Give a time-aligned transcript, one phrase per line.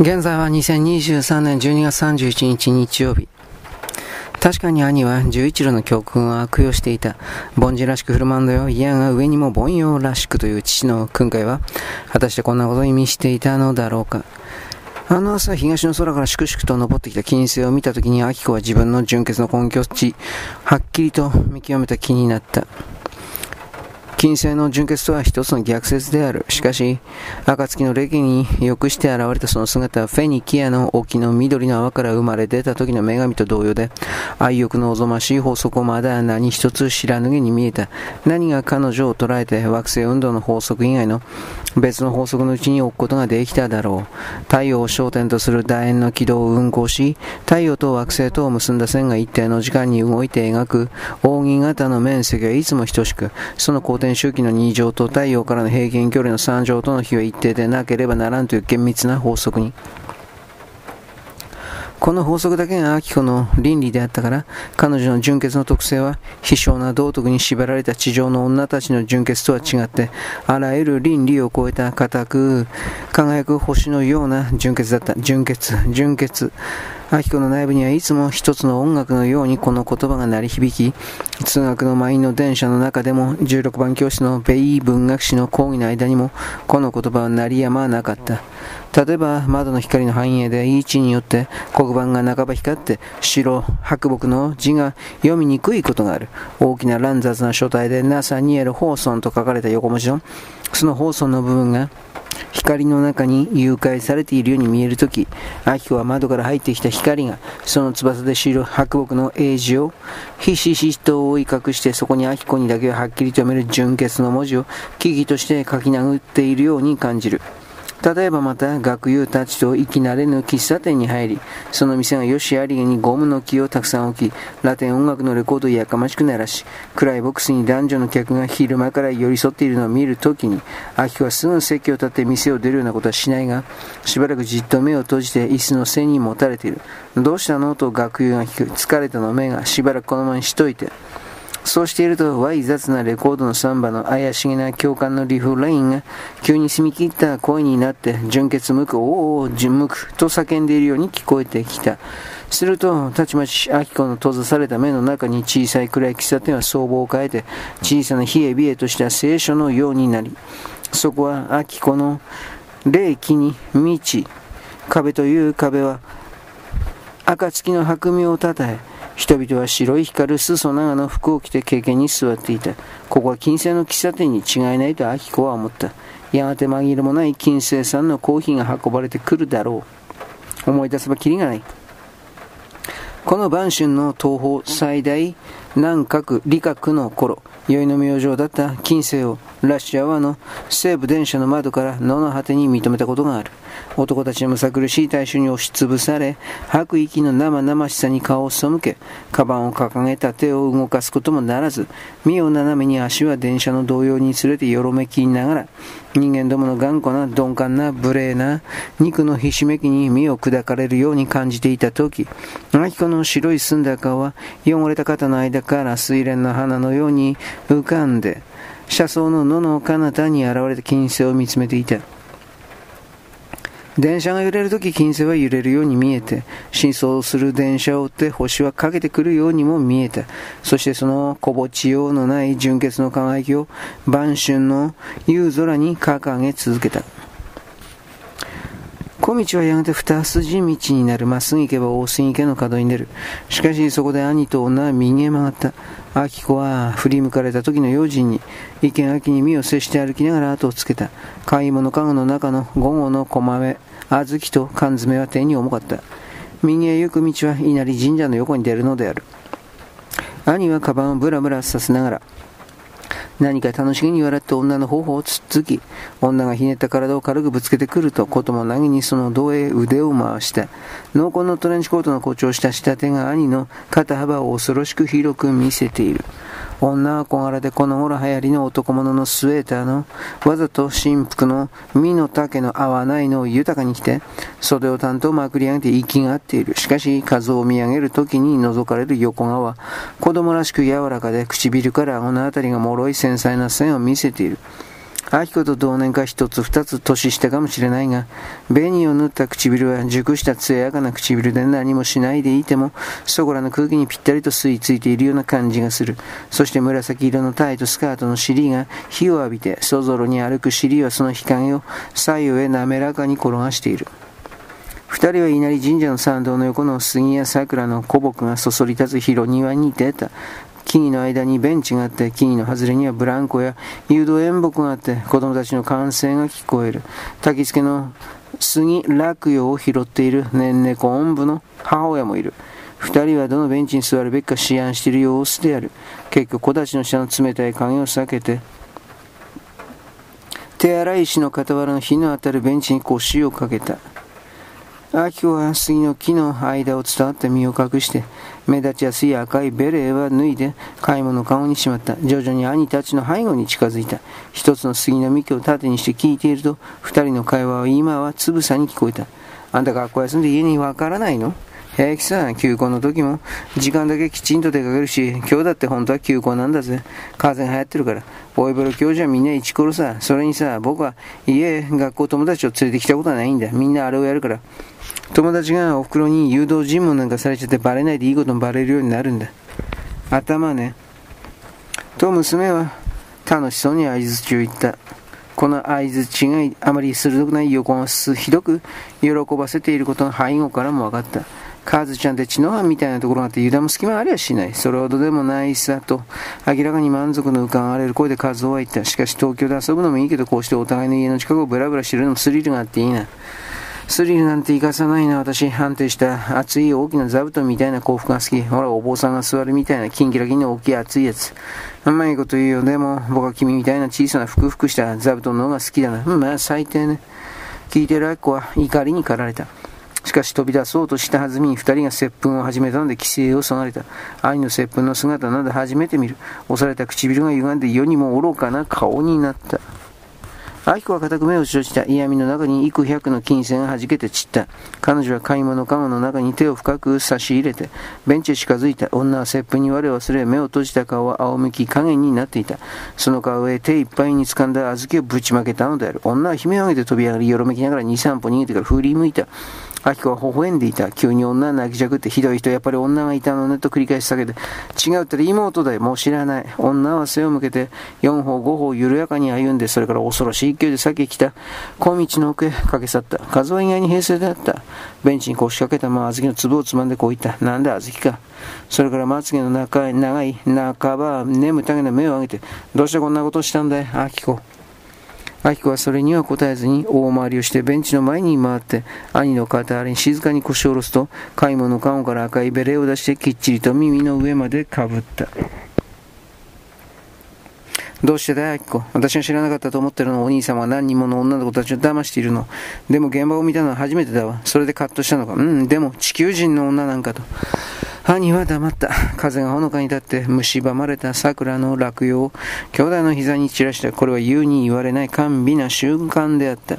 [0.00, 3.26] 現在は2023年12月31日日曜日。
[4.38, 7.16] 確かに兄は十一路の教訓を悪用していた。
[7.58, 8.68] 凡人らしく振る舞うんだよ。
[8.68, 11.60] いやが上にも凡庸らしくという父の訓戒は、
[12.12, 14.24] 果たしてこんなことを意味していたのだろうか。
[15.08, 20.14] あの朝、東の空から粛々と登ってきた金星を見たときに、明子は自分の純潔の根拠地、
[20.62, 22.68] はっきりと見極めた気になった。
[24.18, 26.44] 金星の純潔とは一つの逆説である。
[26.48, 26.98] しかし、
[27.46, 33.92] 暁の歴に良くして現れたその姿は、フェニキアの沖の緑の泡から生まれ出た時の女神と同様で、
[34.40, 37.88] 愛欲のおぞましい法則をまだ何一つ知らぬげに見えた。
[38.26, 41.22] 何が彼女を捉えて惑星運動の法則以外の
[41.80, 44.42] 別の法則のうちに置くことができただろう。
[44.44, 50.90] 太陽を焦点とする楕円の軌道を運行し、太陽と惑星とを結んだ線が一定の時間に動いて描く
[51.22, 59.72] 扇形の面積はいつも等しく、その公転周期の2乗と太陽からの平均距離の3乗との比は一定でなければならんという厳密な法則に。
[62.00, 64.44] この法則だけがアキコの倫理であったから、
[64.76, 70.10] 彼女の純潔の特性は、非常な道徳に縛られた地上の女たちの純潔とは違って、
[70.46, 72.66] あらゆる倫理を超えた固く、
[73.12, 75.14] 輝く星のような純潔だった。
[75.16, 76.52] 純潔、純潔。
[77.10, 80.94] アキコの内部にはいつも一つの音楽のようにこの言葉が鳴り響き、
[81.44, 86.30] 通学の満員の電車の中でも16番教室のベイ文学史の講義の間にも
[86.66, 88.42] この言葉は鳴りやまなかった。
[89.06, 96.28] 例えば窓の光の反映で位置によって黒板が半ば光って白白木の字が読みにくいことがある。
[96.58, 100.20] 大きな乱雑な書体で NASA ニエル・ホーソンと書かれた横文字の
[100.72, 101.90] そのホーソンの部分が
[102.50, 105.28] 光の中に誘拐されているように見えるとき、
[105.64, 109.92] アキコは窓から入ってきた光が、その翼で知る白木の英字を、
[110.38, 114.66] ひしひしと覆い隠して、そこにアキコにだけははっきりと読める純潔の文字を、
[114.98, 117.40] 木々として書き殴っているように感じる。
[118.00, 121.40] 例えばまた学友たちと生き慣れぬ喫茶店に入り、
[121.72, 124.32] その店がよしありげにゴムの木をたくさん置き、
[124.62, 126.64] ラテン音楽のレコードをやかましく鳴らし、
[126.94, 130.62] 暗いボックスに男女の客が昼間から寄り添っているのを見るときに、
[130.96, 133.64] アキはすぐ席を立って店を出るようなことはしないが、
[134.04, 136.80] しばらくじっと目を閉じて椅子の背に持たれている。
[137.16, 137.74] どうしたの？
[137.74, 138.70] と学友が聞く。
[138.70, 139.32] 疲れたの？
[139.32, 140.92] 目がしばらくこのままにしといて。
[141.68, 146.02] そうしていると、わい雑なレコードのサンバの怪しげな共感のリフレインが、
[146.42, 151.98] 急に澄み切った声になって、純潔無く、おお、純無く、と叫んでいるように聞こえてきた。
[152.48, 157.44] すると、たちまち、アキコの閉ざされた目の中に小さい暗い喫茶店は相貌を変えて、
[157.82, 160.34] 小さな冷え冷えとした聖書のようになり、
[160.90, 162.22] そこはアキコの
[162.86, 164.26] 霊気に満ち、
[164.88, 166.00] 壁という壁は、
[167.26, 168.78] 暁の白身をたたえ、
[169.18, 172.74] 人々は白い光る裾長の服を着て経験に座っていた。
[173.08, 175.90] ここは金星の喫茶店に違いないとアキコは思った。
[176.30, 179.82] やがて紛れもない金星さんのコーヒーが運ばれてくるだろ
[180.64, 180.70] う。
[180.70, 181.62] 思い出せばきりがない。
[183.24, 185.34] この晩春の東方最大
[185.78, 190.36] 南角理学の頃、宵の明星だった金星をラッシュアワーの
[190.68, 193.52] 西部電車の窓から野の果てに認めたことがある。
[193.96, 196.36] 男たちのむさ苦しい大衆に押しつぶされ、
[196.66, 198.96] 吐く息の生々しさに顔を背け、
[199.30, 201.86] カバンを掲げた手を動かすこともならず、
[202.24, 205.68] 身を斜めに足は電車の動揺に連れてよろめきながら、
[206.14, 208.62] 人間どもの頑固な鈍感な無礼な
[208.98, 212.26] 肉のひしめきに身を砕かれるように感じていた時、
[212.72, 214.34] アキコの白い澄んだ顔は
[214.66, 217.36] 汚れた肩の間から水蓮の花のように
[217.68, 218.42] 浮かんで、
[218.88, 221.98] 車窓の野の彼方に現れた金星を見つめていた。
[223.98, 230.22] 電車が揺れるとき金星は揺れるように見えて、真相する電車を追って星はかけてくるようにも見えた。
[230.62, 233.66] そしてその小ぼちようのない純潔の輝きを
[234.06, 234.94] 晩春の
[235.26, 237.02] 夕空に掲げ続けた。
[239.28, 241.26] 小道はやがて二筋道になる。
[241.26, 243.08] まっすぐ行けば大杉家の角に出る。
[243.50, 245.74] しかしそこで兄と女は右へ曲がった。
[246.18, 248.40] 明子は振り向かれた時の用心に、
[248.80, 251.10] 意見秋に身を接して歩きながら後をつけた。
[251.44, 253.76] 買い物かごの中の午後の小豆、
[254.08, 256.02] 小豆と缶詰は手に重かった。
[256.62, 259.22] 右へ行く道は稲荷神社の横に出るのである。
[260.46, 262.22] 兄はカバンをブラブラさせながら、
[263.40, 265.80] 何か楽しげに笑って女の頬をつっつき、
[266.20, 270.68] 女がひねった体を軽くぶつけてくると、こともなぎにその胴へ腕を回した。
[271.14, 276.24] 濃厚のトレンチコートの誇張した仕立てが兄の肩幅を恐ろしく広く見せている。
[276.80, 280.06] 女は小柄でこの頃流行りの男物のスウェーターの
[280.44, 284.20] わざと新服の身の丈の合わないのを豊かに着て
[284.60, 286.74] 袖を担当まくり上げて息が合っている。
[286.76, 289.76] しかし数を見上げる時に覗かれる横顔は
[290.20, 294.58] 子供らしく柔らかで唇から顎のあたりが脆い繊細な線を見せている。
[295.30, 298.26] アキコと同年か一つ二つ年下かもしれないが、
[298.68, 302.92] 紅を塗った唇は熟した艶やかな唇で何もしないでいても、
[303.26, 306.16] そこらの空気にぴったりと吸い付いているような感じがする。
[306.50, 311.82] そして紫色のタイトスカートの尻が火を浴びて、そぞろに歩く尻はその日陰を
[312.14, 314.06] 左右へ滑らかに転がしている。
[315.08, 320.30] 二人は稲荷神社の参道の横の杉や桜の古木がそそり立つ広庭に出た。
[320.88, 323.76] 木々の間にベンチがあって、木々の外れにはブランコや
[324.08, 327.02] 誘導演木があって、子供たちの歓声が聞こえる。
[327.42, 328.14] 焚き付けの
[328.58, 332.54] 杉落葉を拾っている年猫おんぶの母親もいる。
[332.96, 335.90] 二人はどのベンチに座るべきか思案している様子である。
[336.30, 338.60] 結局、子たちの下の冷たい影を避けて、
[340.78, 343.98] 手洗い石の傍らの日の当たるベンチに腰をかけた。
[345.14, 348.24] アキコは杉の木の間を伝わって身を隠して、
[348.66, 352.16] 目立ちやすい赤いベレーは脱いで、買い物顔にしまった。
[352.16, 354.20] 徐々に兄たちの背後に近づいた。
[354.52, 359.26] 一つの杉の幹を縦にして聞いていると、二人の会話は今はつぶさに聞こえた。
[359.72, 361.54] あんた学校休んで家にわからないの？
[361.98, 363.40] 平気さ、休校の時も、
[363.76, 367.02] 時間だけきちんと出かけるし、今日だって本当は休校なんだぜ。
[367.36, 368.22] 風邪流行ってるから。
[368.54, 370.14] ボイブロ教授はみんな一コロさ。
[370.20, 373.72] それにさ、僕は家、学校友達を連れてきたことはないんだ。
[373.72, 374.60] みんなあれをやるから。
[375.34, 379.48] 友達がお袋に誘導尋問なんかされちゃってバレないでいいこともバレるようになるんだ。
[380.30, 380.94] 頭ね。
[382.16, 382.92] と娘は
[383.44, 384.96] 楽しそうに合図中言った。
[385.56, 388.80] この合図違いあまり鋭くない横をひどく
[389.20, 391.57] 喜ばせていることの背後からも分かった。
[391.88, 394.74] カーズちゃんって血の班みたいなところがあって油断も隙間ありゃしない。
[394.74, 396.20] それほどでもないさと、
[396.66, 399.06] 明らかに満足の浮かわれる声でカズオは言った。
[399.06, 403.26] しかし東京で遊ぶのもいいけど、こうしてお互いの家の近くをブラブラしてるのもスリルがあっていいな。
[404.06, 405.66] スリルなんて生かさないな、私。
[405.70, 408.60] 安定した熱い大きな座布団みたいな幸福が好き。
[408.60, 411.54] ほら、お坊さんが座るみたいなキンキラキンの大きい熱いやつ。
[412.04, 412.82] うまいこと言うよ。
[412.82, 416.22] でも、僕は君みたいな小さなふくふくした座布団の方が好きだな。
[416.26, 417.18] うんまあ、最低ね。
[417.88, 419.66] 聞いてる子は怒りに駆られた。
[420.28, 424.04] しかし飛び出そうとしたはずみに二人が接吻を始めたので規制を備えた。
[424.42, 426.36] 愛の接吻の姿など初めて見る。
[426.68, 429.80] 押された唇が歪んで世にも愚かな顔になった。
[430.84, 434.68] アキコは固く目を閉じた嫌味の中に幾百の金銭が弾けて散った。
[435.02, 437.90] 彼女は買い物カゴの中に手を深く差し入れて、
[438.26, 439.08] ベンチへ近づいた。
[439.12, 442.78] 女は接吻に我を忘れ、目を閉じた顔は仰向き加減になっていた。
[443.18, 446.22] その顔へ手いっぱいに掴んだ小豆をぶちまけたのである。
[446.24, 449.46] 女は悲鳴を上げて飛び上がり、よろめきながら二三歩逃げてから振り向いた。
[450.04, 451.10] アキコは微笑んでいた。
[451.10, 454.54] 急に女は泣きじゃくってひどい人、やっぱり女がいたのねと繰り返し叫んで、
[455.06, 456.66] 違うったら妹だよ、もう知らない。
[456.78, 457.88] 女は背を向けて、
[458.22, 461.52] 4歩5歩緩やかに歩んで、それから恐ろしい勢いで先へ来た。
[461.98, 463.38] 小道の奥へ駆け去った。
[463.38, 464.82] 数は意外に平静であった。
[465.24, 467.62] ベンチに腰掛けたまま小豆の粒をつまんでこう言った。
[467.64, 468.38] なんだ小豆か。
[468.88, 472.60] それからまつげの長い、長い、半ば眠たげな目を上げて、
[472.94, 474.60] どうしてこんなことをしたんだい、アキコ。
[475.62, 479.02] アキコはそれには答えずに大回りをしてベンチの前に回って
[479.32, 485.48] 兄の肩あれに静かに腰を下ろすと買い物カゴから赤いベレーを出してきっちりと耳の上までかぶった。
[488.24, 489.04] どうしてだよ、アキコ？
[489.12, 492.66] 私が知らなかったと思ってるのお兄様は何人もの女の子たちを騙しているの。
[493.08, 494.60] でも現場を見たのは初めてだわ。
[494.64, 495.54] それでカッとしたのか。
[495.54, 497.42] うん、でも地球人の女なんかと。
[498.30, 499.08] 兄は黙った。
[499.38, 502.52] 風がほのかに立って蝕まれた桜の落葉を
[502.92, 504.12] 兄弟の膝に散らした。
[504.12, 506.98] これは言うに言われない甘美な瞬間であった。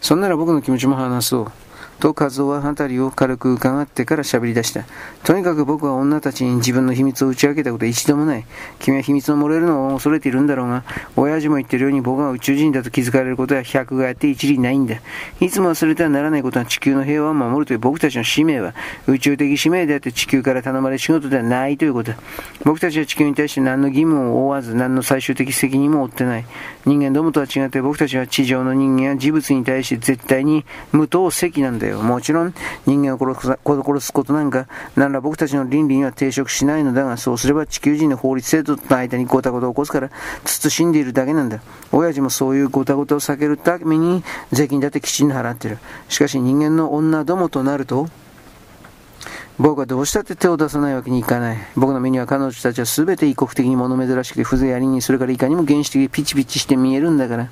[0.00, 1.61] そんなら僕の気持ちも話そう。
[2.02, 4.82] と和夫は辺りを軽く伺ってから喋り出した。
[5.22, 8.44] とにかく僕は女たちに自分の秘密を打ち明けたことは一度もない。
[8.80, 10.82] 君は秘密を漏れるのを恐れているんだろうが、
[11.14, 14.96] 親父も言ってるように僕が宇宙人だと気づかれることは百がやって一理ないんだ。
[15.38, 18.74] いつも忘れてはならないことは地球の平和を守るという僕たちの使命は、
[19.06, 22.18] 宇宙的使命であって地球から頼まれる仕事ではないということだ。
[22.64, 26.44] 僕たちは地球に対して何の義務を負わず、何の最終的責任も負ってない。
[26.84, 31.91] 人間どもとは違って僕たちは地上の人間や事物に対して絶対に無党責なんだよ。
[32.00, 32.54] もちろん
[32.86, 40.10] 人間を殺すことなんか何ら僕たちの倫理には抵触しないのだが、そうすれば地球人の法律制度との間にごたごたを起こすから、
[40.44, 41.60] 慎んでいるだけなんだ。
[41.90, 44.22] 親父もそういうごたごたを避けるために
[44.52, 45.78] 税金だってきちんと払ってる。
[46.08, 48.08] しかし人間の女どもとなると、
[49.58, 51.58] 僕はどうしたって手を出さないわけにいかない。
[51.76, 57.48] 僕の目には彼女たちは全て異国的に物珍しくて風情ありに、それからいかにも原始的ピチピチして見えるんだから。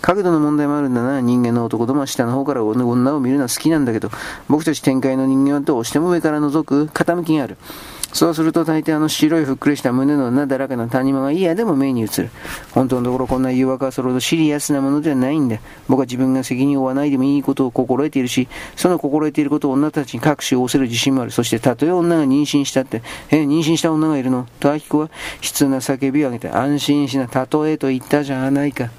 [0.00, 1.20] 角度の問題もあるんだな。
[1.20, 4.10] 人間の男どもは下の方から女を見るのは好きなんだけど、
[4.48, 7.58] 僕たち展開の人間はどうしても上から覗く傾きがある。
[8.12, 12.30] そうすると大抵あの白いふっくりした胸のなだらかな谷間が嫌でも目に映る。
[12.72, 15.58] 本当のところこんな誘惑はそれほどシリアスなものではないんだ。
[15.88, 21.30] 僕は自分が責任を負わないでもいいことを心得ているし、その心得ていることを女たちに隠し仰せる自信もある。
[21.30, 24.46] そしてたとえ女が妊娠したって、え、妊娠した女がいるの？
[24.58, 25.10] とアキコは悲
[25.42, 28.90] 痛な叫びを上げて、安心しな、たとえと言ったじゃないか。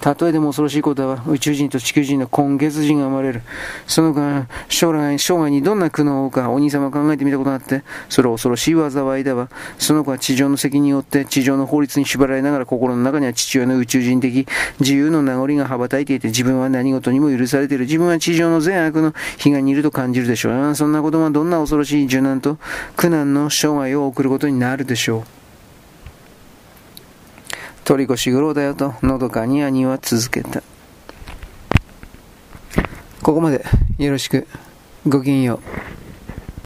[0.00, 3.42] たとえでも恐ろしいことは宇宙人と地球人の根月人が生まれる。
[3.86, 9.48] その間、将来、生涯にどんな苦悩を負うか、お兄様考えてみたことがあって、それは恐ろしい災いだわ。
[9.78, 14.46] その子は地上の責任によって、地上の法律に縛られながら心の中には父親の宇宙人的
[14.80, 17.84] 自由の名残が羽ばたいていて、自分は何事にも許されている。
[17.84, 20.74] 自分は地上の善悪の悲願にいると感じるでしょう。
[20.74, 22.58] そんなことはどんな恐ろしい受難と
[22.96, 25.45] 苦難の生涯を送ることになるでしょう。
[27.86, 30.60] 鳥越し苦労だよと、のどかに兄は続けた。
[33.22, 33.64] ここまで
[33.96, 34.48] よろしく。
[35.06, 36.05] ごきげんよう。